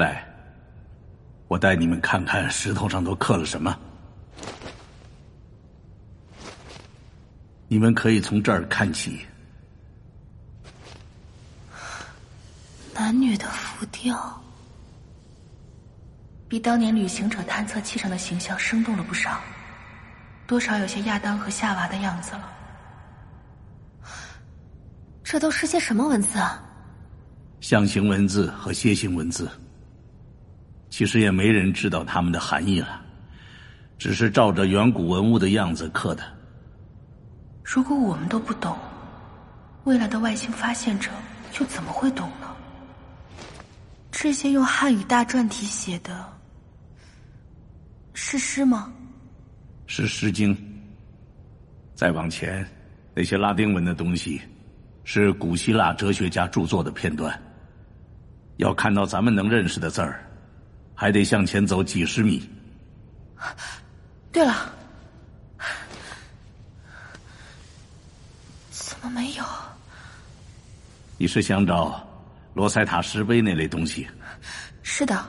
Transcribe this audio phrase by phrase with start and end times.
[0.00, 0.26] 来，
[1.46, 3.78] 我带你们看看石头上都刻了什么。
[7.68, 9.20] 你们可以从这儿看起。
[12.94, 14.42] 男女的浮雕，
[16.48, 19.38] 比当年旅行者探测器上的形象生动了不少，
[20.46, 22.50] 多少有些亚当和夏娃的样子了。
[25.22, 26.62] 这都是些什么文字啊？
[27.60, 29.48] 象形文字和楔形文字，
[30.90, 33.00] 其实也没人知道它们的含义了，
[33.96, 36.22] 只是照着远古文物的样子刻的。
[37.64, 38.76] 如果我们都不懂，
[39.84, 41.10] 未来的外星发现者
[41.58, 42.48] 又怎么会懂呢？
[44.10, 46.26] 这些用汉语大篆体写的，
[48.12, 48.92] 是诗吗？
[49.86, 50.54] 是《诗经》。
[51.94, 52.66] 再往前，
[53.14, 54.40] 那些拉丁文的东西，
[55.04, 57.40] 是古希腊哲学家著作的片段。
[58.56, 60.22] 要看到咱们能认识的字儿，
[61.00, 62.46] 还得向前走几十米。
[64.30, 64.70] 对了，
[68.70, 69.42] 怎么没有？
[71.16, 72.06] 你是想找
[72.52, 74.06] 罗塞塔石碑那类东西？
[74.82, 75.24] 是的，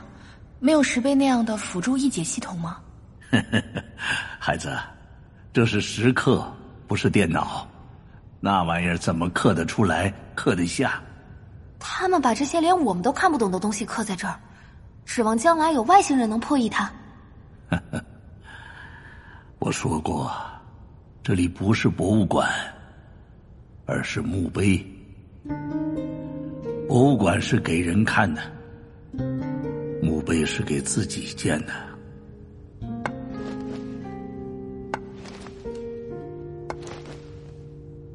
[0.60, 2.78] 没有石碑那样的辅助译解系统吗？
[4.38, 4.78] 孩子，
[5.54, 6.54] 这是石刻，
[6.86, 7.66] 不是电脑。
[8.40, 11.02] 那玩意儿怎么刻得出来，刻得下？
[11.80, 14.38] 他们把这些连我们都看不懂的东西刻在这儿，
[15.04, 16.90] 指望将来有外星人能破译它？
[19.58, 20.32] 我说过，
[21.22, 22.50] 这里不是博物馆，
[23.86, 24.84] 而是墓碑。
[26.88, 28.42] 博物馆是给人看的，
[30.02, 31.72] 墓碑是给自己建的。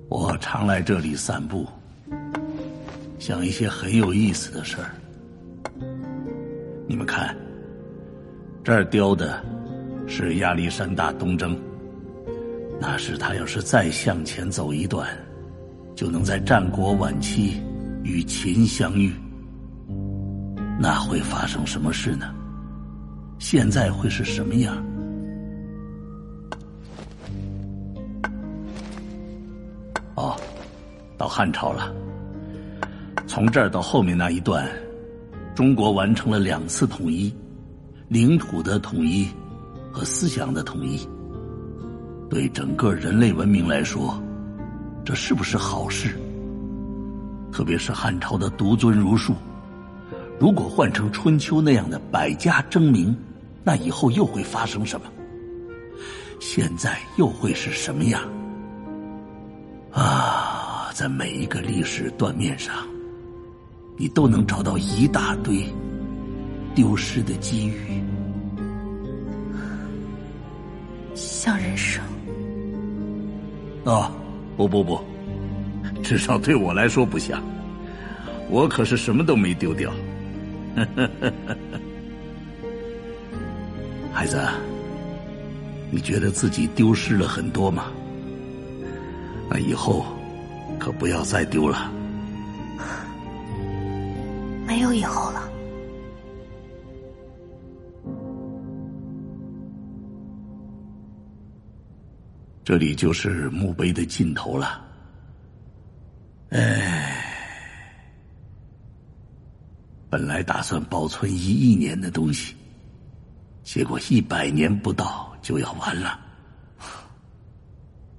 [0.10, 1.68] 我常来这里散步。
[3.20, 4.92] 想一些很有意思的事儿。
[6.88, 7.36] 你们看，
[8.64, 9.44] 这儿雕的
[10.08, 11.60] 是亚历山大东征。
[12.80, 15.06] 那时他要是再向前走一段，
[15.95, 17.61] 就能在战国晚期
[18.04, 19.14] 与秦相遇。
[20.80, 22.34] 那会发生什么事呢？
[23.38, 24.82] 现在会是什么样？
[30.16, 30.36] 哦，
[31.17, 31.94] 到汉朝了。
[33.28, 34.67] 从这儿到后面那一段，
[35.58, 37.34] 中国完成了两次统一，
[38.10, 39.28] 领土的统一
[39.92, 41.00] 和思想的统一。
[42.30, 44.22] 对整个人类文明来说，
[45.04, 46.16] 这是不是好事？
[47.52, 49.34] 特别是汉朝的独尊儒术，
[50.40, 53.17] 如果换成春秋那样的百家争鸣，
[53.64, 55.08] 那以后又会发生什么？
[56.40, 58.22] 现在又会是什么样？
[59.92, 62.76] 啊，在每一个历史断面上。
[63.98, 65.66] 你都能找到一大堆
[66.76, 68.04] 丢失的机遇，
[71.16, 72.04] 像人生。
[73.84, 74.12] 啊，
[74.56, 75.00] 不不不，
[76.04, 77.42] 至少对我来说不像。
[78.50, 79.92] 我可是什么都没丢掉。
[84.14, 84.40] 孩子，
[85.90, 87.86] 你觉得自己丢失了很多吗？
[89.50, 90.06] 那以后
[90.78, 91.92] 可不要再丢了。
[94.77, 95.49] 没有以后了。
[102.64, 104.86] 这里就是墓碑的尽头了。
[106.52, 107.26] 哎，
[110.11, 112.55] 本来打算保存一亿年的东西，
[113.64, 116.20] 结果一百年不到就要完了。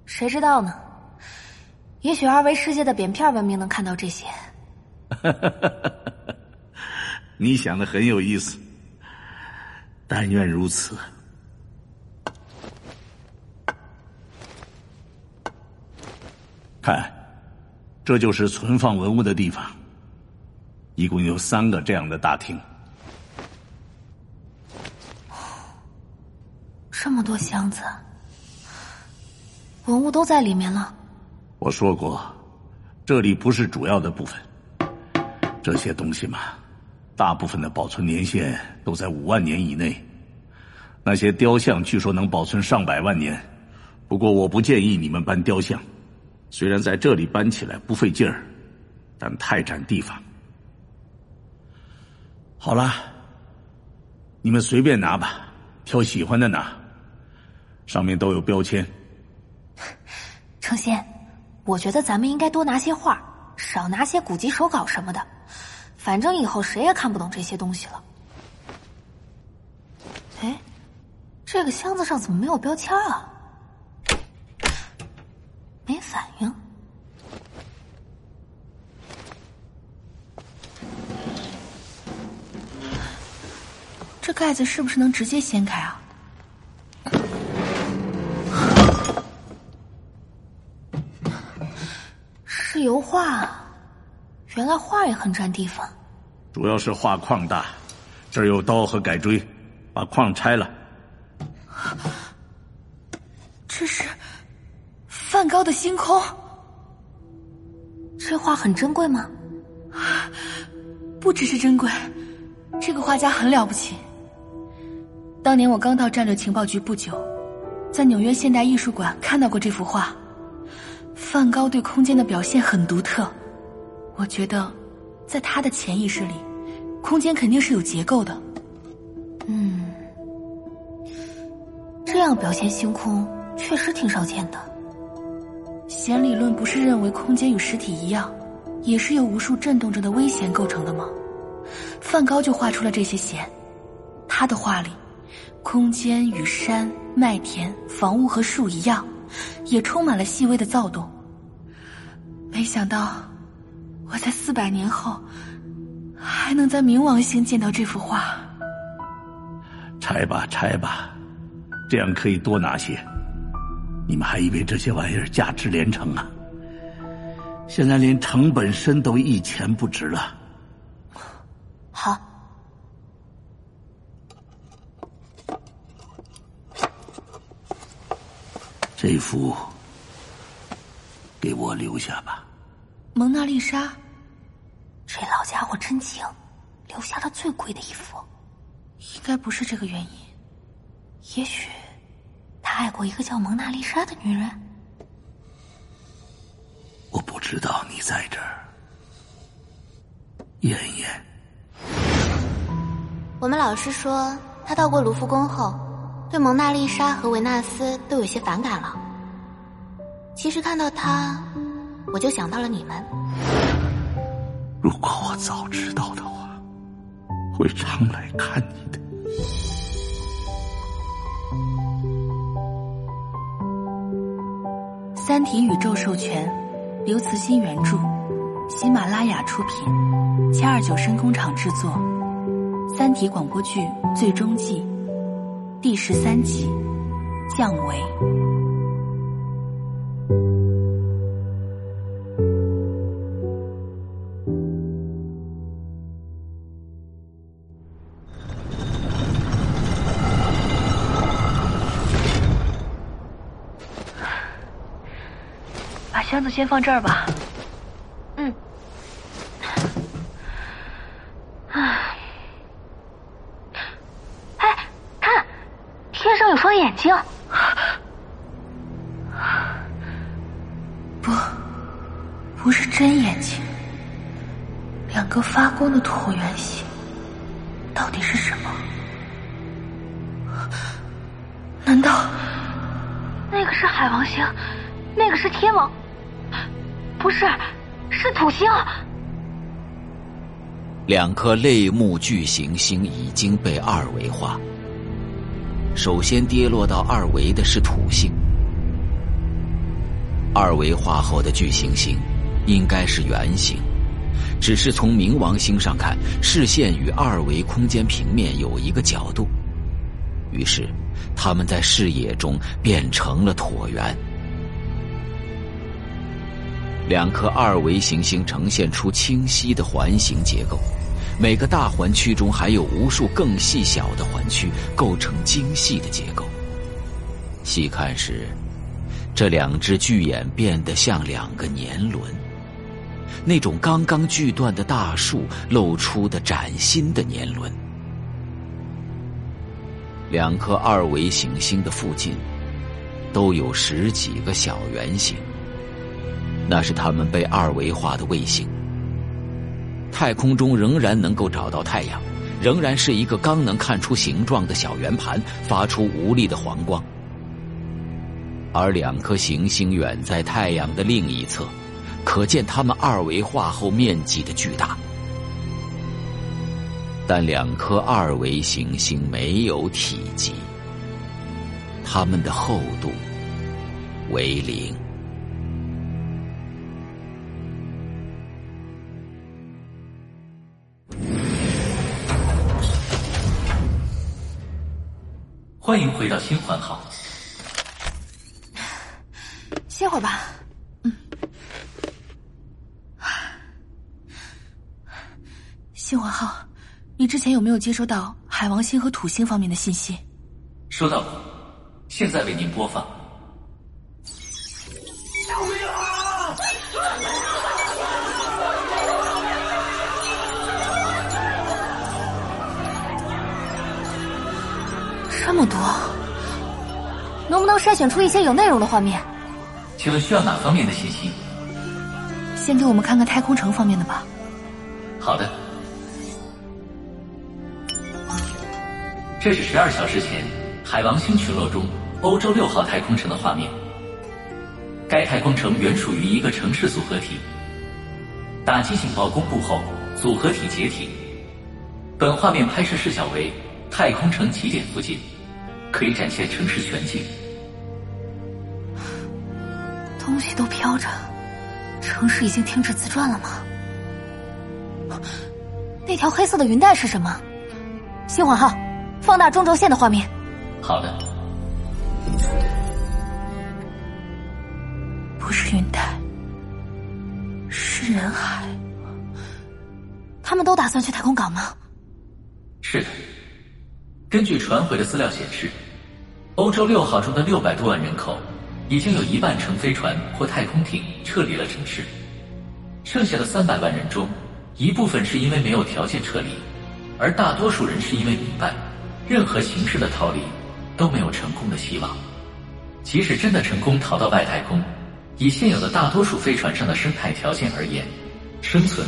[0.07, 0.75] 谁知道呢？
[2.01, 4.27] 也许二维世界的扁片文明能看到这些。
[7.41, 8.59] 你想的很有意思，
[10.09, 10.99] 但愿如此。
[16.83, 17.13] 看，
[18.05, 19.65] 这就是存放文物的地方。
[20.97, 22.59] 一共有三个这样的大厅。
[26.91, 27.83] 这么多箱子，
[29.87, 30.93] 文物都在里面了。
[31.61, 32.21] 我说过，
[33.07, 34.41] 这里不是主要的部分。
[35.63, 36.39] 这些东西嘛。
[37.19, 40.01] 大部分的保存年限都在五万年以内，
[41.03, 43.37] 那些雕像据说能保存上百万年。
[44.07, 45.83] 不过我不建议你们搬雕像，
[46.49, 48.47] 虽然在这里搬起来不费劲儿，
[49.19, 50.17] 但太占地方。
[52.57, 52.95] 好了，
[54.41, 55.41] 你们随便拿吧，
[55.85, 56.71] 挑喜欢的拿，
[57.85, 58.87] 上面都有标签。
[60.61, 61.05] 成仙，
[61.65, 63.21] 我觉得咱们应该多拿些画，
[63.57, 65.21] 少拿些古籍手稿什么的。
[65.99, 68.03] 反正以后谁也看不懂这些东西了。
[70.41, 70.59] 哎，
[71.45, 73.29] 这个箱子上怎么没有标签啊？
[75.85, 76.55] 没反应。
[84.23, 86.01] 这盖子是不是能直接掀开啊？
[92.45, 93.51] 是油画，
[94.59, 95.89] 原来画也很占地方。
[96.53, 97.67] 主要是画框大，
[98.29, 99.41] 这儿有刀和改锥，
[99.93, 100.69] 把框拆了。
[103.69, 104.03] 这是
[105.07, 106.21] 梵高的星空。
[108.19, 109.31] 这画很珍贵吗？
[111.21, 111.89] 不只是珍贵，
[112.81, 113.95] 这个画家很了不起。
[115.41, 117.17] 当年我刚到战略情报局不久，
[117.93, 120.13] 在纽约现代艺术馆看到过这幅画。
[121.15, 123.31] 梵高对空间的表现很独特，
[124.19, 124.69] 我觉得，
[125.29, 126.35] 在他的潜意识里，
[127.01, 128.37] 空间肯定是有结构的。
[129.47, 129.93] 嗯，
[132.05, 133.25] 这样表现星空
[133.57, 134.59] 确实挺少见的。
[135.87, 138.29] 弦理论不是认为空间与实体一样，
[138.83, 141.09] 也是由无数震动着的微弦构成的吗？
[142.01, 143.49] 梵高就画出了这些弦，
[144.27, 144.91] 他的画里。
[145.63, 149.07] 空间与山、麦田、房屋和树一样，
[149.67, 151.09] 也充满了细微的躁动。
[152.51, 153.17] 没想到，
[154.11, 155.23] 我在四百年后，
[156.17, 158.37] 还能在冥王星见到这幅画。
[160.01, 161.11] 拆吧，拆吧，
[161.91, 162.99] 这样可以多拿些。
[164.07, 166.27] 你们还以为这些玩意儿价值连城啊？
[167.69, 170.35] 现在连城本身都一钱不值了。
[171.91, 172.17] 好。
[178.97, 179.55] 这幅
[181.39, 182.45] 给我留下吧。
[183.19, 183.93] 蒙娜丽莎，
[185.05, 186.25] 这老家伙真精，
[186.87, 188.17] 留下了最贵的一幅。
[189.17, 190.11] 应该不是这个原因。
[191.35, 191.69] 也许
[192.63, 194.49] 他爱过一个叫蒙娜丽莎的女人。
[197.11, 198.69] 我不知道你在这儿，
[200.61, 201.27] 妍妍。
[203.41, 204.33] 我们老师说，
[204.65, 205.77] 他到过卢浮宫后。
[206.31, 208.97] 对蒙娜丽莎和维纳斯都有些反感了。
[210.37, 211.43] 其实看到他，
[212.13, 213.05] 我就想到了你们。
[214.81, 216.49] 如果我早知道的话，
[217.57, 218.99] 会常来看你的。
[225.17, 226.51] 《三体》宇宙授权，
[227.05, 227.99] 刘慈欣原著，
[228.69, 231.91] 喜马拉雅出品，七二九声工厂制作，
[232.97, 234.83] 《三体》广播剧最终季。
[235.83, 236.69] 第十三集，
[237.57, 238.58] 降维。
[256.49, 257.27] 子先放这儿吧。
[291.09, 294.61] 两颗类木巨行星已经被二维化。
[295.97, 298.31] 首先跌落到二维的是土星，
[300.55, 302.19] 二维化后的巨行星
[302.67, 303.79] 应该是圆形，
[304.61, 309.49] 只是从冥王星上看，视线与二维空间平面有一个角度，
[310.53, 310.87] 于是
[311.35, 314.15] 它们在视野中变成了椭圆。
[317.09, 320.79] 两颗二维行星呈现出清晰的环形结构。
[321.41, 326.45] 每个大环区中还有无数更细小的环区，构成精细的结构。
[327.65, 328.47] 细看时，
[329.35, 332.23] 这两只巨眼变得像两个年轮，
[333.45, 337.73] 那种刚刚锯断的大树露出的崭新的年轮。
[340.31, 342.35] 两颗二维行星的附近，
[343.33, 345.37] 都有十几个小圆形，
[346.69, 348.69] 那是他们被二维化的卫星。
[350.13, 352.21] 太空中仍然能够找到太阳，
[352.61, 357.03] 仍然是一个刚能看出形状的小圆盘，发出无力的黄光。
[358.73, 361.65] 而两颗行星远在太阳的另一侧，
[362.25, 364.97] 可见它们二维化后面积的巨大。
[367.27, 370.53] 但两颗二维行星没有体积，
[372.05, 373.11] 它们的厚度
[374.31, 374.95] 为零。
[385.99, 387.03] 欢迎回到新环号。
[389.89, 390.43] 歇会儿吧。
[391.03, 391.13] 嗯。
[395.95, 396.65] 新环号，
[397.17, 400.17] 你之前有没有接收到海王星和土星方面的信息？
[400.89, 401.43] 收到了，
[402.07, 403.05] 现在为您播放。
[415.59, 415.77] 么多，
[417.49, 419.21] 能不能筛选出一些有内容的画面？
[419.97, 421.33] 请问需要哪方面的信息？
[422.55, 424.23] 先给我们看看太空城方面的吧。
[425.19, 425.51] 好的，
[429.41, 430.45] 这是十二小时前
[430.85, 431.85] 海王星群落中
[432.23, 433.69] 欧洲六号太空城的画面。
[435.09, 437.39] 该太空城原属于一个城市组合体，
[438.65, 439.81] 打击警报公布后，
[440.15, 441.09] 组合体解体。
[442.17, 443.53] 本画面拍摄视角为
[443.91, 445.19] 太空城起点附近。
[445.99, 447.25] 可以展现城市全景，
[450.17, 451.09] 东西都飘着，
[452.01, 455.21] 城市已经停止自转了吗？
[456.07, 457.41] 那条黑色的云带是什么？
[458.29, 458.79] 新环号，
[459.21, 460.25] 放大中轴线的画面。
[460.81, 461.19] 好的，
[465.37, 466.17] 不是云带，
[467.69, 468.65] 是人海。
[470.45, 471.75] 他们都打算去太空港吗？
[472.83, 473.09] 是的。
[474.31, 475.69] 根据传回的资料显示，
[476.59, 478.37] 欧洲六号中的六百多万人口，
[478.89, 482.03] 已经有一半乘飞船或太空艇撤离了城市。
[483.05, 484.29] 剩下的三百万人中，
[484.77, 486.49] 一部分是因为没有条件撤离，
[487.17, 488.75] 而大多数人是因为明白，
[489.29, 490.41] 任何形式的逃离
[490.97, 492.11] 都没有成功的希望。
[493.05, 494.83] 即使真的成功逃到外太空，
[495.37, 498.05] 以现有的大多数飞船上的生态条件而言，
[498.63, 499.07] 生存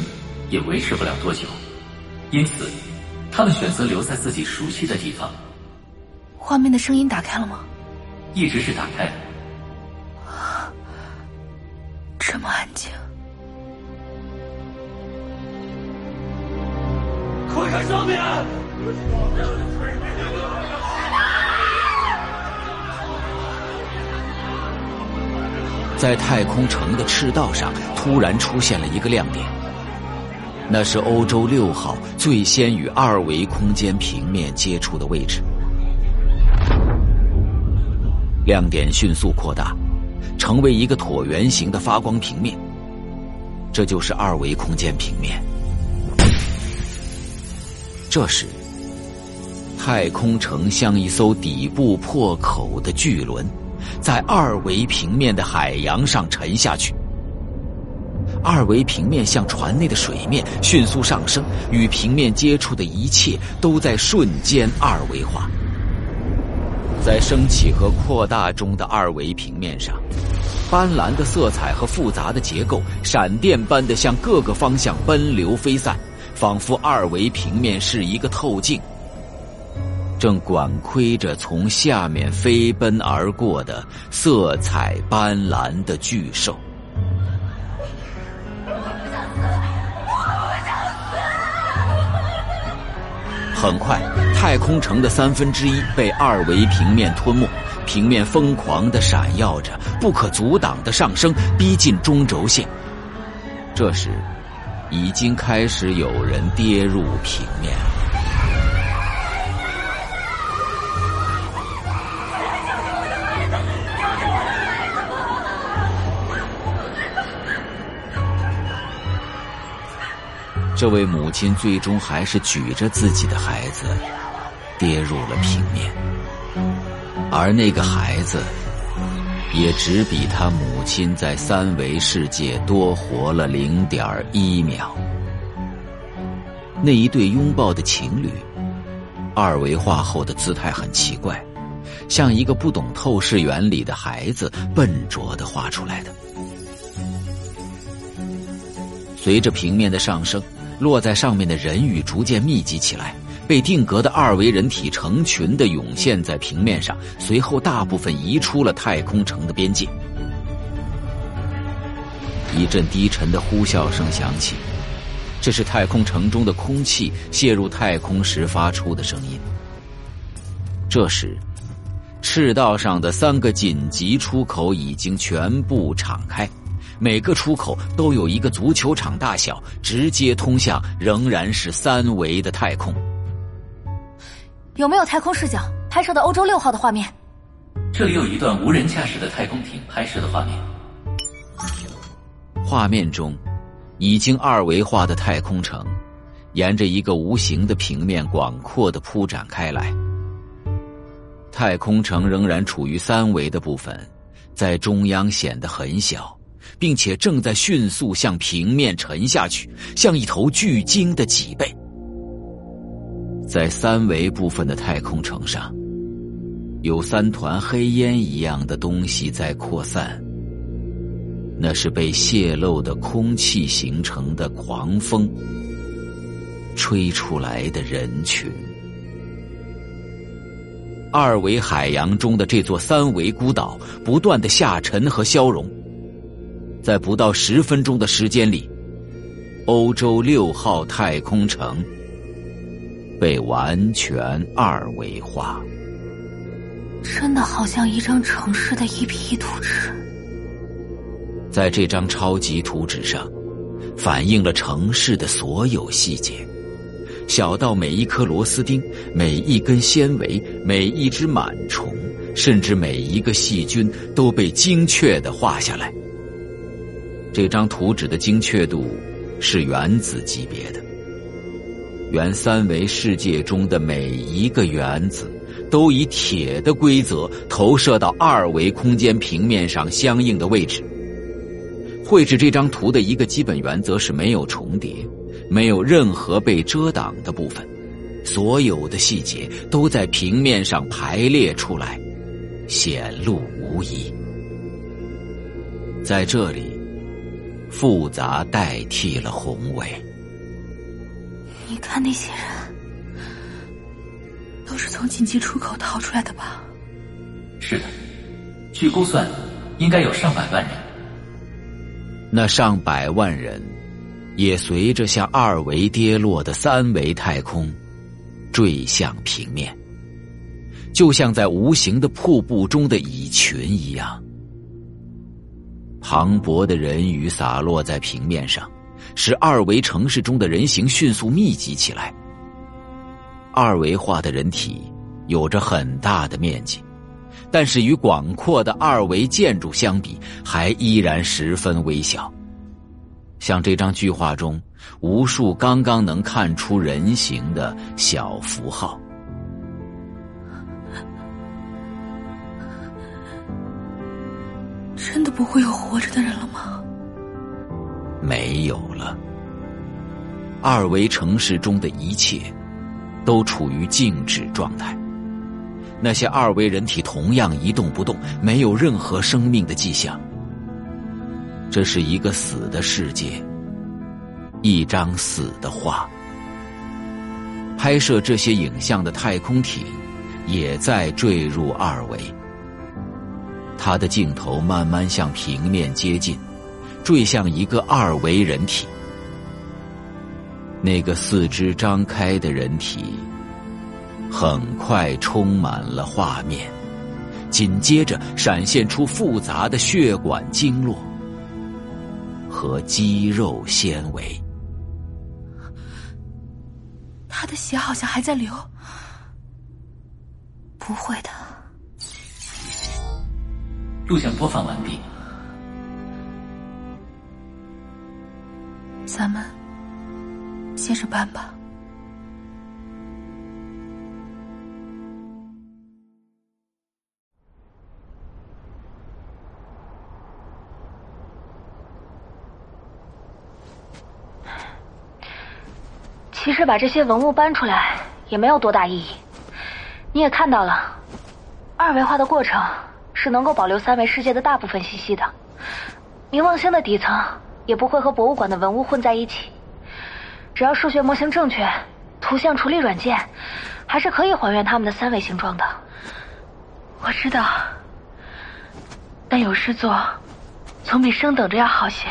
[0.50, 1.48] 也维持不了多久。
[2.30, 2.70] 因此。
[3.32, 5.30] 他们选择留在自己熟悉的地方。
[6.42, 7.60] 画面的声音打开了吗？
[8.34, 9.12] 一直是打开的。
[12.18, 12.90] 这么安静。
[17.54, 18.18] 快看上面！
[25.96, 29.44] 在太空城的赤道上，突然出现了一个亮点。
[30.68, 35.42] 那是欧洲六号最先与二维空间平面接触的位置，
[38.50, 39.76] 亮点迅速扩大，
[40.36, 42.58] 成为一个椭圆形的发光平面。
[43.72, 45.40] 这就是二维空间平面。
[48.10, 48.46] 这时，
[49.78, 53.46] 太空城像一艘底部破口的巨轮，
[54.00, 56.92] 在二维平面的海洋上沉下去。
[58.42, 65.48] 二维平面向船内的水面迅速上升，与平面接触的一切都在瞬间二维化。
[67.04, 69.96] 在升起和扩大中的二维平面上，
[70.70, 75.98] 斑斓的色彩和复杂的结构闪电般的向各个方向奔流飞散，
[76.34, 78.80] 仿佛二维平面是一个透镜，
[80.18, 86.56] 正管窥着从下面飞奔而过的色彩斑斓的巨兽。
[93.54, 94.00] 很快，
[94.40, 97.46] 太空城的三分之一被二维平面吞没，
[97.84, 102.66] 平面疯狂的闪耀着，不可阻挡的上升，逼近中轴线。
[103.74, 104.08] 这时，
[104.88, 107.76] 已经开始有人跌入平面。
[120.74, 123.84] 这位母亲最终还是举着自己的孩子
[124.80, 125.92] 跌入了平面，
[127.30, 128.42] 而那个孩子
[129.52, 134.96] 也只比他母亲在三维世界多活了零点一秒。
[136.82, 138.30] 那一对拥抱的情侣，
[139.34, 141.44] 二维化后的姿态很奇怪，
[142.08, 146.10] 像一个不懂透视原理的孩子笨拙的画出来的。
[149.14, 150.42] 随着平面的上升。
[150.80, 153.14] 落在上面的人与逐渐密集起来，
[153.50, 159.88] 被定格的二维人体成群的涌现在平面上，随后大部分移出了太空城的边界。
[162.56, 164.54] 一阵低沉的呼啸声响起，
[165.40, 169.36] 这是太空城中的空气泄入太空时发出的声音。
[170.88, 171.36] 这时，
[172.22, 176.48] 赤道上的三个紧急出口已经全部敞开，
[177.00, 182.94] 每个出口都有一个足球场大小，直接通向仍然是三维的太空。
[184.80, 185.60] 有没有太空视角
[185.90, 187.06] 拍摄的欧洲六号的画面？
[187.92, 190.58] 这里有一段无人驾驶的太空艇拍摄的画面。
[192.64, 193.36] 画面中，
[193.98, 195.84] 已经二维化的太空城，
[196.54, 199.94] 沿着一个无形的平面广阔的铺展开来。
[201.52, 204.08] 太空城仍然处于三维的部分，
[204.54, 206.34] 在中央显得很小，
[206.78, 211.70] 并且正在迅速向平面沉下去，像一头巨鲸的脊背。
[213.50, 215.74] 在三维部分的太空城上，
[216.82, 220.22] 有三团黑烟一样的东西在扩散。
[221.58, 225.28] 那是被泄漏的空气形成的狂风
[226.76, 228.48] 吹出来的人群。
[231.10, 235.68] 二维海洋中的这座三维孤岛不断的下沉和消融，
[236.80, 238.70] 在不到十分钟的时间里，
[239.66, 241.84] 欧洲六号太空城
[243.20, 244.18] 被完全
[244.56, 245.62] 二维化，
[247.02, 249.92] 真的好像一张城市的一比一图纸。
[251.50, 253.30] 在这张超级图纸上，
[253.96, 256.34] 反映了城市的所有细节，
[257.28, 258.82] 小到每一颗螺丝钉、
[259.14, 261.94] 每一根纤维、每一只螨虫，
[262.34, 265.92] 甚至每一个细菌都被精确的画下来。
[267.34, 268.86] 这张图纸的精确度
[269.40, 270.80] 是原子级别的，
[272.10, 275.30] 原三维世界中的每一个原子
[275.70, 280.82] 都以铁的规则投射到二维空间平面上相应的位置。
[282.04, 284.92] 绘制这张图的一个基本原则是没有重叠，
[285.48, 287.64] 没有任何被遮挡的部分，
[288.24, 292.00] 所有的细节都在平面上排列出来，
[292.66, 294.12] 显露无遗。
[296.02, 296.64] 在这里，
[297.70, 299.86] 复杂代替了宏伟。
[301.70, 302.40] 你看那些人，
[304.66, 306.60] 都是从紧急出口逃出来的吧？
[307.60, 307.84] 是的，
[308.72, 309.24] 据估算，
[309.78, 310.72] 应该有上百万人。
[312.32, 313.62] 那上百万人，
[314.34, 317.72] 也随着向二维跌落的三维太空，
[318.50, 319.72] 坠向平面，
[320.92, 324.20] 就像在无形的瀑布中的蚁群一样。
[326.00, 328.68] 磅礴的人鱼洒落在平面上，
[329.22, 332.10] 使二维城市中的人形迅速密集起来。
[333.52, 334.90] 二维化的人体
[335.26, 336.82] 有着很大的面积。
[337.50, 342.32] 但是与广阔的二维建筑相比，还依然十分微小。
[343.40, 344.58] 像这张巨画中，
[345.00, 348.98] 无数刚刚能看出人形的小符号，
[354.96, 356.82] 真的不会有活着的人了吗？
[358.22, 359.16] 没有了。
[360.62, 362.40] 二维城市中的一切，
[363.24, 364.96] 都处于静止状态。
[366.02, 370.20] 那些二维人体同样一动不动，没有任何生命的迹象。
[371.70, 373.42] 这是一个死的世界，
[374.62, 376.08] 一张死的画。
[377.78, 379.86] 拍摄这些影像的太空艇
[380.46, 382.18] 也在坠入二维，
[383.78, 386.38] 它的镜头慢慢向平面接近，
[387.04, 388.86] 坠向一个二维人体。
[390.82, 393.14] 那个四肢张开的人体。
[394.32, 396.70] 很快充满了画面，
[397.50, 400.96] 紧接着闪现出复杂的血管经络
[402.48, 404.40] 和肌肉纤维。
[407.28, 408.52] 他的血好像还在流，
[410.78, 411.30] 不会的。
[414.06, 415.00] 录像播放完毕，
[419.10, 419.44] 咱们
[420.76, 421.52] 接着办吧。
[436.32, 437.96] 其实把这些文物搬出来
[438.28, 439.16] 也没有多大意义。
[440.12, 440.96] 你也看到了，
[441.76, 442.58] 二维化的过程
[443.12, 445.22] 是能够保留三维世界的大部分信息的。
[446.30, 447.14] 冥王星的底层
[447.66, 449.50] 也不会和博物馆的文物混在一起，
[450.54, 451.68] 只要数学模型正确，
[452.20, 453.18] 图像处理软件
[453.86, 455.64] 还是可以还原它们的三维形状的。
[457.02, 457.46] 我知道。
[459.28, 459.96] 但有事做
[460.82, 462.08] 总比生等着要好些。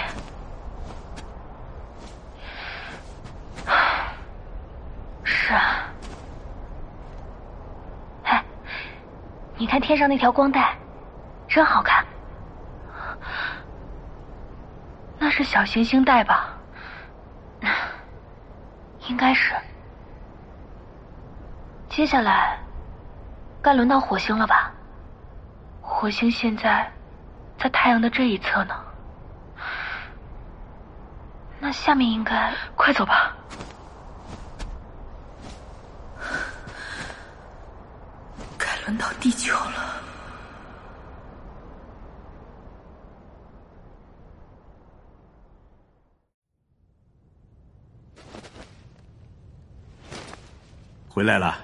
[5.25, 5.83] 是啊。
[8.23, 8.41] 哎，
[9.57, 10.77] 你看天上那条光带，
[11.49, 12.05] 真好看。
[15.19, 16.57] 那是小行星带吧？
[19.09, 19.53] 应该是。
[21.89, 22.57] 接下来，
[23.61, 24.71] 该轮到火星了吧？
[25.81, 26.89] 火星现在
[27.57, 28.75] 在太阳的这一侧呢。
[31.59, 33.35] 那下面应该快走吧。
[38.57, 39.98] 该轮到地球了。
[51.09, 51.57] 回来了，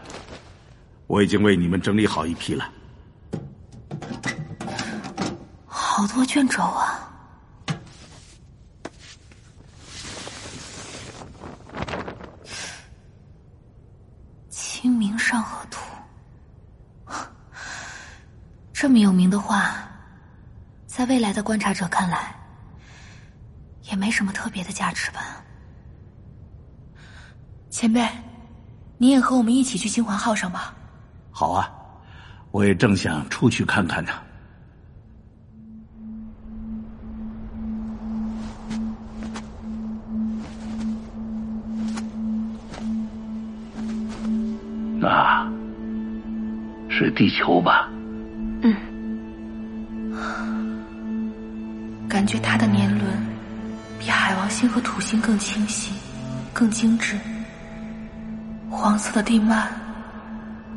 [1.07, 2.69] 我已经为你们整理好一批了。
[5.65, 7.09] 好多卷轴啊！
[14.49, 15.79] 《清明上河图》
[18.73, 19.73] 这么有名的画，
[20.85, 22.35] 在未来的观察者看来，
[23.83, 25.41] 也没什么特别的价值吧？
[27.69, 28.05] 前辈。
[28.97, 30.73] 你也和我们一起去星环号上吧。
[31.31, 31.69] 好啊，
[32.51, 34.11] 我也正想出去看看呢。
[44.97, 45.45] 那
[46.89, 47.89] 是地球吧？
[48.61, 48.73] 嗯，
[52.07, 53.05] 感觉它的年轮
[53.99, 55.91] 比海王星和土星更清晰，
[56.53, 57.19] 更精致。
[58.85, 59.67] 黄色的地幔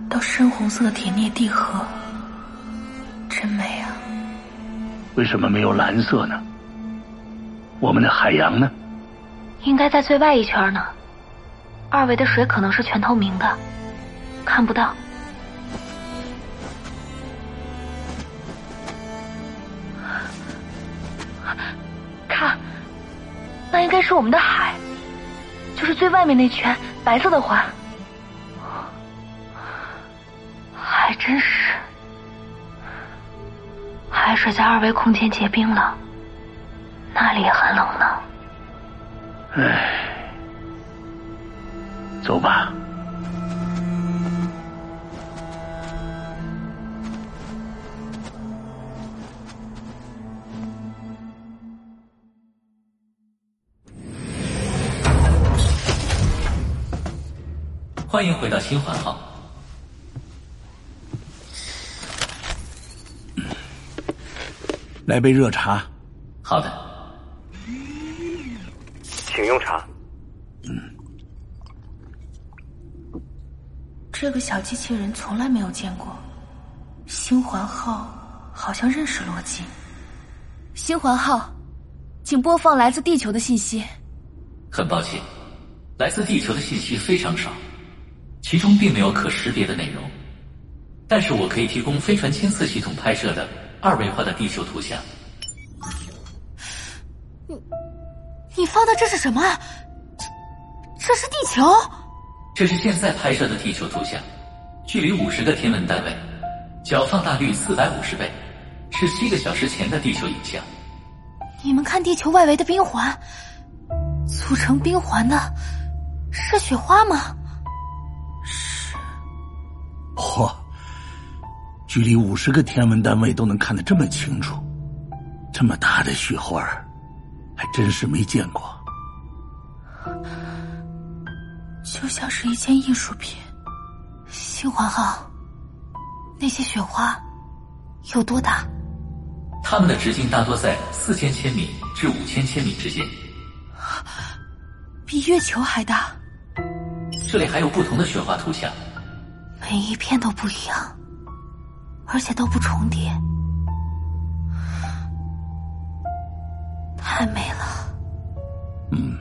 [0.08, 1.84] 到深红色的铁镍地核，
[3.28, 3.92] 真美啊！
[5.16, 6.42] 为什么没有蓝色呢？
[7.80, 8.70] 我们的海洋呢？
[9.64, 10.82] 应该在最外一圈呢。
[11.90, 13.58] 二维的水可能是全透明的，
[14.42, 14.94] 看不到。
[22.26, 22.56] 看，
[23.70, 24.72] 那应该是我们的海，
[25.76, 27.62] 就是最外面那圈白色的环。
[31.28, 31.74] 真是，
[34.10, 35.94] 海水在二维空间结冰了，
[37.12, 38.06] 那里也很冷呢。
[39.56, 40.32] 唉，
[42.24, 42.72] 走吧。
[58.08, 59.27] 欢迎回到新环号。
[65.08, 65.82] 来杯热茶。
[66.42, 66.70] 好的，
[69.02, 69.82] 请用茶。
[70.64, 70.78] 嗯，
[74.12, 76.14] 这个小机器人从来没有见过。
[77.06, 78.06] 星环号
[78.52, 79.62] 好像认识罗辑。
[80.74, 81.50] 星环号，
[82.22, 83.82] 请播放来自地球的信息。
[84.70, 85.18] 很抱歉，
[85.96, 87.50] 来自地球的信息非常少，
[88.42, 90.02] 其中并没有可识别的内容。
[91.08, 93.48] 但是我可以提供飞船监测系统拍摄的。
[93.80, 94.98] 二维化的地球图像。
[97.46, 97.56] 你，
[98.56, 99.40] 你放的这是什么？
[100.98, 101.62] 这是地球？
[102.54, 104.20] 这是现在拍摄的地球图像，
[104.86, 106.16] 距离五十个天文单位，
[106.84, 108.30] 角放大率四百五十倍，
[108.90, 110.60] 是七个小时前的地球影像。
[111.62, 113.16] 你们看地球外围的冰环，
[114.26, 115.38] 组成冰环的
[116.32, 117.34] 是雪花吗？
[121.88, 124.62] 距离五十个天文单位都能看得这么清楚，
[125.54, 126.62] 这么大的雪花
[127.56, 128.78] 还真是没见过，
[131.82, 133.38] 就像是一件艺术品。
[134.30, 135.26] 星环号，
[136.38, 137.18] 那些雪花
[138.14, 138.66] 有多大？
[139.64, 143.02] 它们的直径大多在四千千米至五千千米之间，
[145.06, 146.12] 比月球还大。
[147.30, 148.70] 这里还有不同的雪花图像，
[149.62, 150.97] 每一片都不一样。
[152.08, 153.10] 而且都不重叠，
[156.96, 157.94] 太美了。
[158.92, 159.16] 嗯，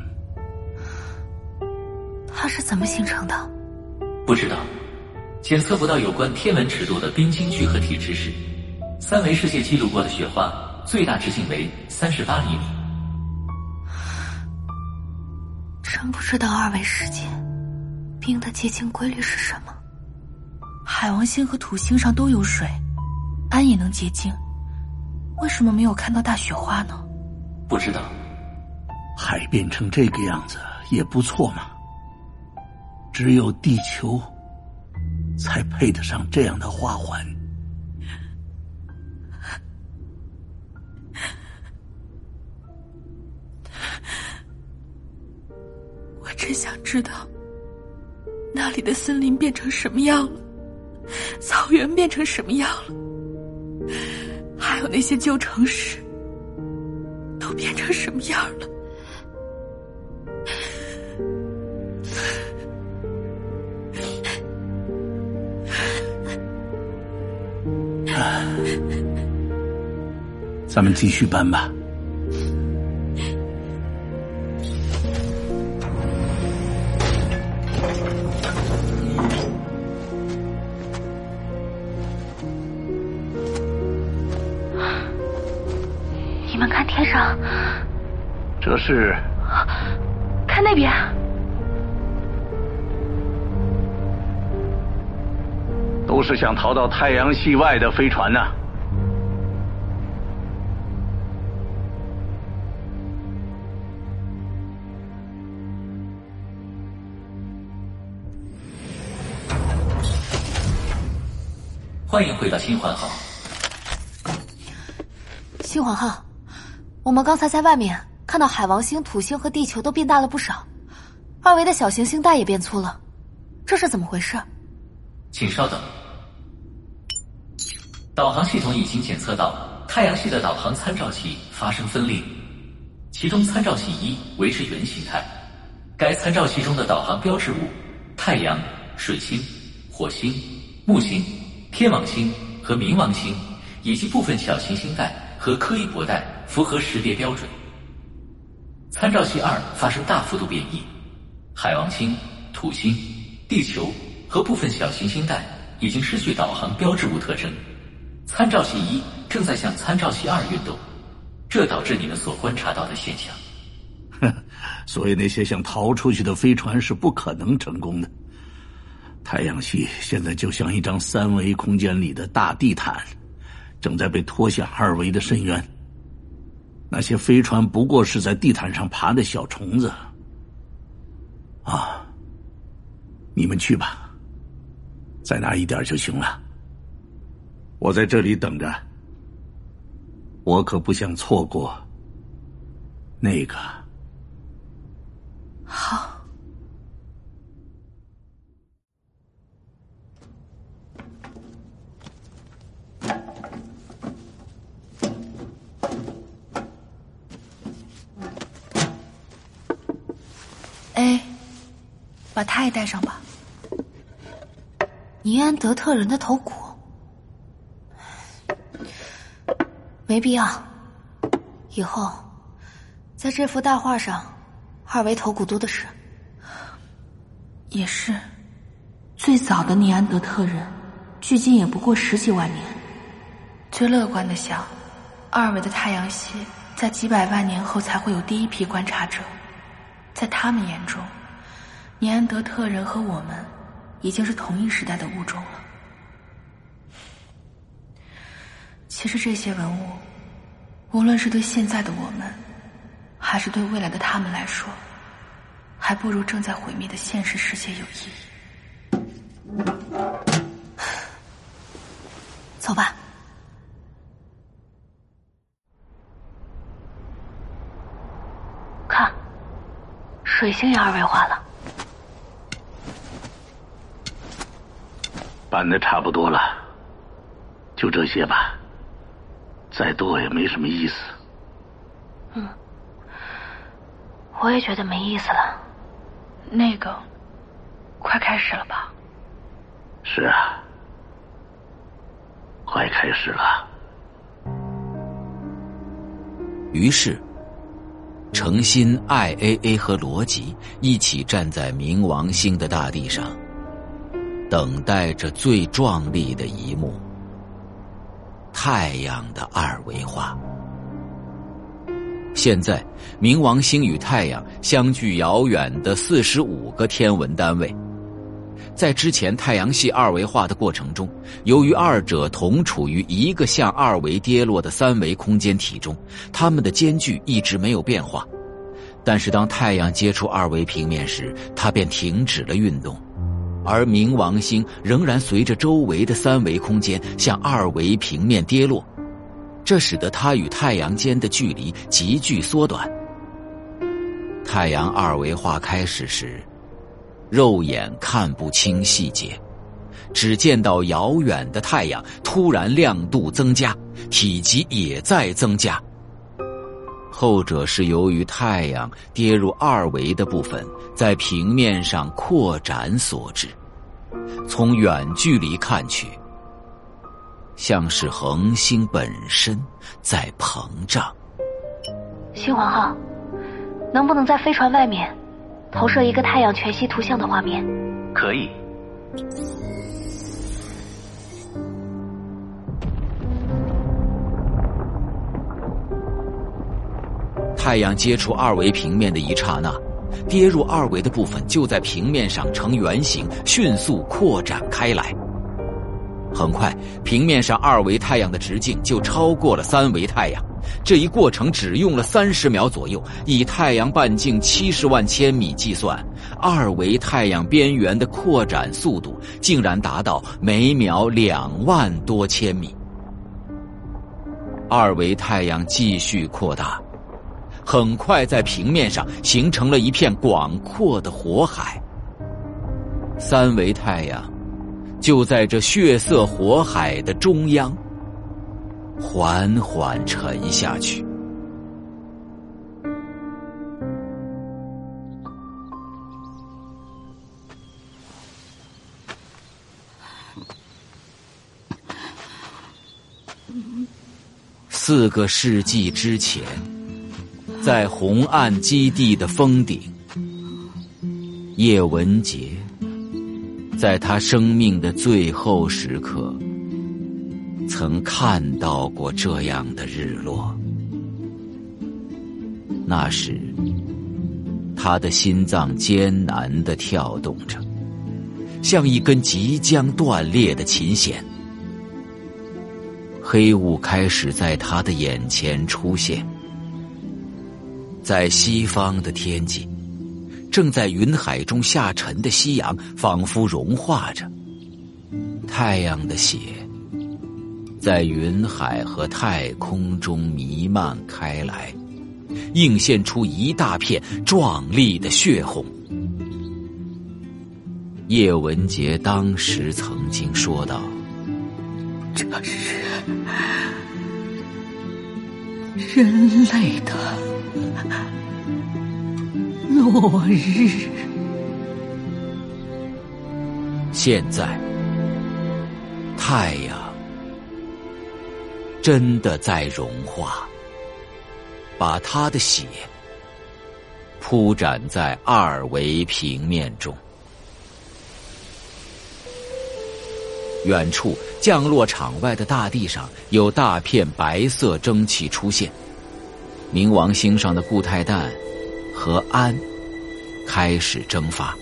[2.33, 3.35] 它是怎么形成的？
[4.25, 4.55] 不知道，
[5.41, 8.31] 检测不到有关天文尺度的冰晶聚合体知识。
[8.99, 10.51] 三维世界记录过的雪花
[10.85, 12.61] 最大直径为三十八厘米。
[15.83, 17.23] 真不知道二维世界
[18.19, 19.73] 冰的结晶规律是什么。
[20.99, 22.67] 海王星和土星上都有水，
[23.51, 24.33] 氨也能结晶，
[25.37, 27.05] 为什么没有看到大雪花呢？
[27.69, 28.01] 不知道，
[29.15, 30.57] 海变成这个样子
[30.89, 31.67] 也不错嘛。
[33.13, 34.19] 只有地球，
[35.37, 37.23] 才配得上这样的花环。
[46.19, 47.11] 我真想知道，
[48.51, 50.46] 那里的森林变成什么样了。
[51.39, 52.93] 草原变成什么样了，
[54.57, 55.97] 还有那些旧城市，
[57.39, 58.67] 都变成什么样了。
[70.67, 71.71] 咱们继续搬吧。
[87.11, 87.37] 上，
[88.61, 89.15] 这是？
[90.47, 90.91] 看那边，
[96.07, 98.47] 都是想逃到太阳系外的飞船呐、
[112.07, 113.07] 欢迎回到新环号。
[115.61, 116.23] 新环号，
[117.07, 120.67] 我们刚才在外面看到海王星、土星和地球都变大了不少，
[121.41, 122.99] 二维的小行星带也变粗了，
[123.65, 124.37] 这是怎么回事？
[125.31, 125.79] 请稍等。
[128.13, 129.55] 导航系统已经检测到
[129.87, 132.21] 太阳系的导航参照系发生分裂，
[133.09, 135.23] 其中参照系一维持原形态。
[135.95, 137.55] 该参照系中的导航标志物
[138.17, 138.59] 太阳、
[138.97, 139.41] 水星、
[139.89, 140.33] 火星、
[140.83, 141.23] 木星、
[141.71, 143.33] 天王星和冥王星
[143.81, 145.15] 以及部分小行星带
[145.47, 147.47] 和柯伊伯带符合识别标准。
[148.91, 150.81] 参照系二发生大幅度变异，
[151.55, 152.13] 海王星、
[152.51, 152.93] 土星、
[153.47, 153.89] 地球
[154.27, 155.45] 和部分小行星带
[155.79, 157.49] 已经失去导航标志物特征。
[158.25, 160.77] 参照系一正在向参照系二运动，
[161.47, 163.33] 这导致你们所观察到的现象。
[164.19, 164.43] 哼
[164.85, 168.11] 所以那些想逃出去的飞船是不可能成功的。
[169.23, 173.01] 太阳系现在就像一张三维空间里的大地毯，
[173.79, 175.63] 正在被拖向二维的深渊。
[176.89, 179.91] 那些飞船不过是在地毯上爬的小虫子。
[181.63, 182.05] 啊，
[183.33, 184.09] 你们去吧，
[185.21, 186.41] 再拿一点就行了。
[187.79, 188.73] 我在这里等着，
[190.45, 191.77] 我可不想错过
[193.19, 193.55] 那个。
[195.65, 196.17] 好，
[210.93, 211.21] 哎，
[212.37, 213.19] 把他也带上吧。
[215.23, 216.53] 尼安德特人的头骨，
[220.05, 220.47] 没必要。
[221.71, 222.13] 以后，
[223.15, 224.23] 在这幅大画上，
[224.85, 225.87] 二维头骨多的是。
[227.69, 228.13] 也是，
[229.15, 230.63] 最早的尼安德特人，
[231.19, 232.63] 距今也不过十几万年。
[233.71, 234.63] 最乐观的想，
[235.31, 236.37] 二维的太阳系
[236.75, 239.23] 在几百万年后才会有第一批观察者，
[240.13, 241.01] 在他们眼中，
[241.99, 243.43] 尼安德特人和我们
[244.01, 245.59] 已经是同一时代的物种了。
[248.87, 249.89] 其实这些文物，
[250.91, 252.31] 无论是对现在的我们，
[253.17, 254.69] 还是对未来的他们来说，
[255.79, 258.27] 还不如正在毁灭的现实世界有意义。
[262.59, 262.93] 走吧。
[268.87, 269.11] 看，
[270.23, 271.43] 水星也二维化了。
[275.49, 276.39] 搬的差不多了，
[277.75, 278.53] 就这些吧，
[279.71, 280.95] 再多也没什么意思。
[282.33, 282.47] 嗯
[284.39, 285.59] 我也觉得没意思了。
[286.51, 286.95] 那个，
[287.97, 288.91] 快开始了吧？
[290.03, 290.61] 是啊，
[292.63, 293.67] 快开始了。
[296.71, 297.19] 于是，
[298.31, 303.25] 诚心、爱 A A 和罗辑一起站在冥王星的大地上，
[304.49, 306.93] 等待着最壮丽的一幕——
[308.53, 310.37] 太阳的二维化。
[312.33, 312.85] 现在，
[313.19, 317.75] 冥王星与太阳相距遥远的四十五个天文单位。
[318.75, 321.09] 在之前太阳系二维化的过程中，
[321.45, 325.97] 由于二者同处于一个向二维跌落的三维空间体中，
[326.31, 328.25] 它们的间距一直没有变化。
[329.03, 332.95] 但是当太阳接触二维平面时，它便停止了运动，
[333.67, 338.83] 而冥王星仍然随着周围的三维空间向二维平面跌落。
[339.65, 342.89] 这使得它与太阳间的距离急剧缩短。
[344.45, 346.41] 太阳二维化开始时，
[347.29, 349.37] 肉眼看不清细节，
[350.13, 353.75] 只见到遥远的太阳突然亮度增加，
[354.09, 355.83] 体积也在增加。
[357.19, 363.47] 后者是由于太阳跌入二维的部分在平面上扩展所致。
[364.47, 366.07] 从远距离看去，
[367.55, 369.59] 像是恒星本身
[369.99, 371.11] 在膨胀。
[372.35, 372.95] 新皇号，
[373.91, 375.11] 能不能在飞船外面
[375.71, 377.65] 投射一个太阳全息图像的画面？
[378.13, 378.47] 可以。
[387.67, 389.69] 太阳接触二维平面的一刹那，
[390.29, 395.13] 跌入二维的部分就在平面上呈圆形，迅速扩展开来。
[396.33, 400.41] 很快，平面上二维太阳的直径就超过了三维太阳。
[400.81, 403.03] 这一过程只用了三十秒左右。
[403.25, 406.01] 以太阳半径七十万千米计算，
[406.39, 412.73] 二维太阳边缘的扩展速度竟然达到每秒两万多千米。
[414.69, 416.81] 二维太阳继续扩大。
[417.69, 421.83] 很快，在平面上形成了一片广阔的火海。
[423.19, 424.23] 三维太阳
[425.01, 427.75] 就在这血色火海的中央，
[429.01, 431.05] 缓缓沉下去。
[444.69, 446.45] 四个世纪之前。
[447.67, 449.77] 在红岸基地的峰顶，
[451.57, 452.51] 叶文洁
[453.77, 456.33] 在他生命的最后时刻，
[457.67, 460.57] 曾看到过这样的日落。
[462.85, 463.37] 那时，
[464.73, 467.59] 他的心脏艰难的跳动着，
[468.61, 471.21] 像一根即将断裂的琴弦。
[473.21, 476.25] 黑雾开始在他的眼前出现。
[478.07, 479.67] 在西方的天际，
[480.49, 484.25] 正在云海中下沉的夕阳仿佛融化着。
[485.45, 486.37] 太阳的血
[487.81, 491.75] 在云海和太空中弥漫开来，
[492.53, 495.65] 映现出一大片壮丽的血红。
[498.07, 500.81] 叶文洁当时曾经说道
[502.15, 502.79] ：“这是
[505.93, 506.95] 人类的。”
[509.69, 510.89] 落日。
[513.91, 514.59] 现在，
[516.17, 516.93] 太阳
[518.81, 520.47] 真的在融化，
[521.77, 522.65] 把他的血
[524.19, 526.95] 铺展在二维平面中。
[530.65, 535.71] 远处降落场外的大地上有大片白色蒸汽出现。
[536.73, 538.31] 冥王星上的固态氮
[538.93, 539.57] 和氨
[540.45, 541.55] 开始蒸发，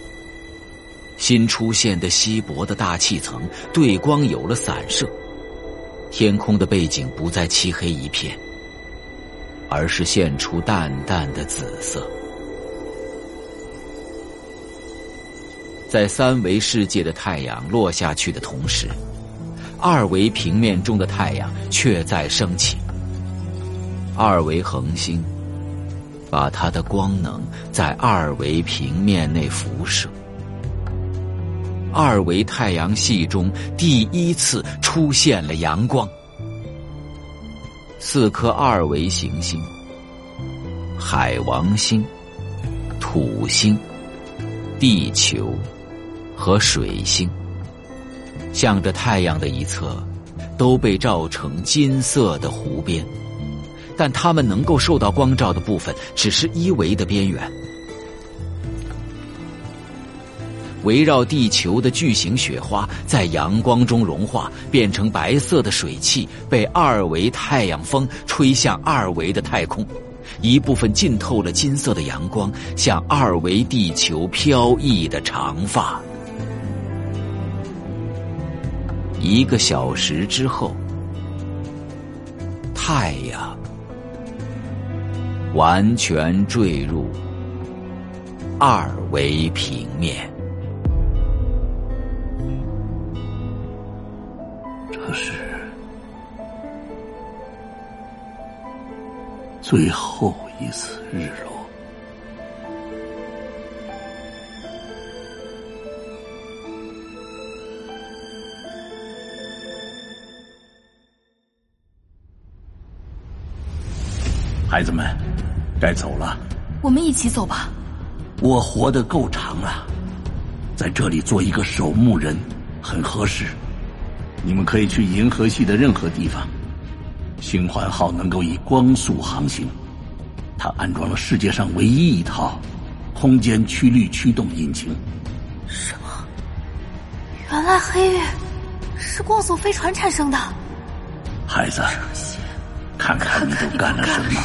[1.18, 3.42] 新出现的稀薄的大气层
[3.74, 5.08] 对光有了散射，
[6.12, 8.38] 天空的背景不再漆黑一片，
[9.70, 12.10] 而是现出淡淡的紫色。
[15.88, 18.88] 在三维世界的太阳落下去的同时，
[19.80, 22.76] 二维平面中的太阳却在升起。
[24.18, 25.24] 二维恒星
[26.30, 30.10] 把它的光能在二维平面内辐射。
[31.94, 36.08] 二维太阳系中第一次出现了阳光。
[38.00, 39.60] 四颗二维行星——
[41.00, 42.04] 海王星、
[43.00, 43.78] 土星、
[44.80, 45.54] 地球
[46.36, 47.30] 和水星，
[48.54, 49.96] 向着太阳的一侧，
[50.58, 53.06] 都被照成金色的湖边。
[53.98, 57.52] 但他们能够受到光照的部分只是一维的边缘。
[60.84, 69.84] 围绕地球的巨型雪花在阳光中融化，变成白色的水汽，被二维太阳风吹向二维的太空。
[70.42, 76.00] 一部分浸透了金色的阳光，像二维地球飘逸的长发。
[79.20, 80.76] 一个小时之后，
[82.76, 83.58] 太阳。
[85.56, 87.10] 完全坠入
[88.60, 90.30] 二维平面。
[94.92, 95.32] 这是
[99.62, 101.56] 最后一次日落。
[114.70, 115.25] 孩子们
[115.80, 116.38] 该走了。
[116.82, 117.70] 我们一起走吧。
[118.42, 119.86] 我活得够长了，
[120.76, 122.38] 在这里做一个守墓人
[122.82, 123.46] 很合适。
[124.44, 126.48] 你们可以去银河系的任何地方。
[127.42, 129.68] 星环号能够以光速航行，
[130.58, 132.60] 它安装了世界上唯一一套
[133.14, 134.96] 空间曲率驱动引擎。
[135.68, 136.26] 什么？
[137.52, 138.20] 原来黑月
[138.98, 140.38] 是光速飞船产生的。
[141.48, 141.82] 孩子，
[142.98, 144.42] 看看你都干了什么。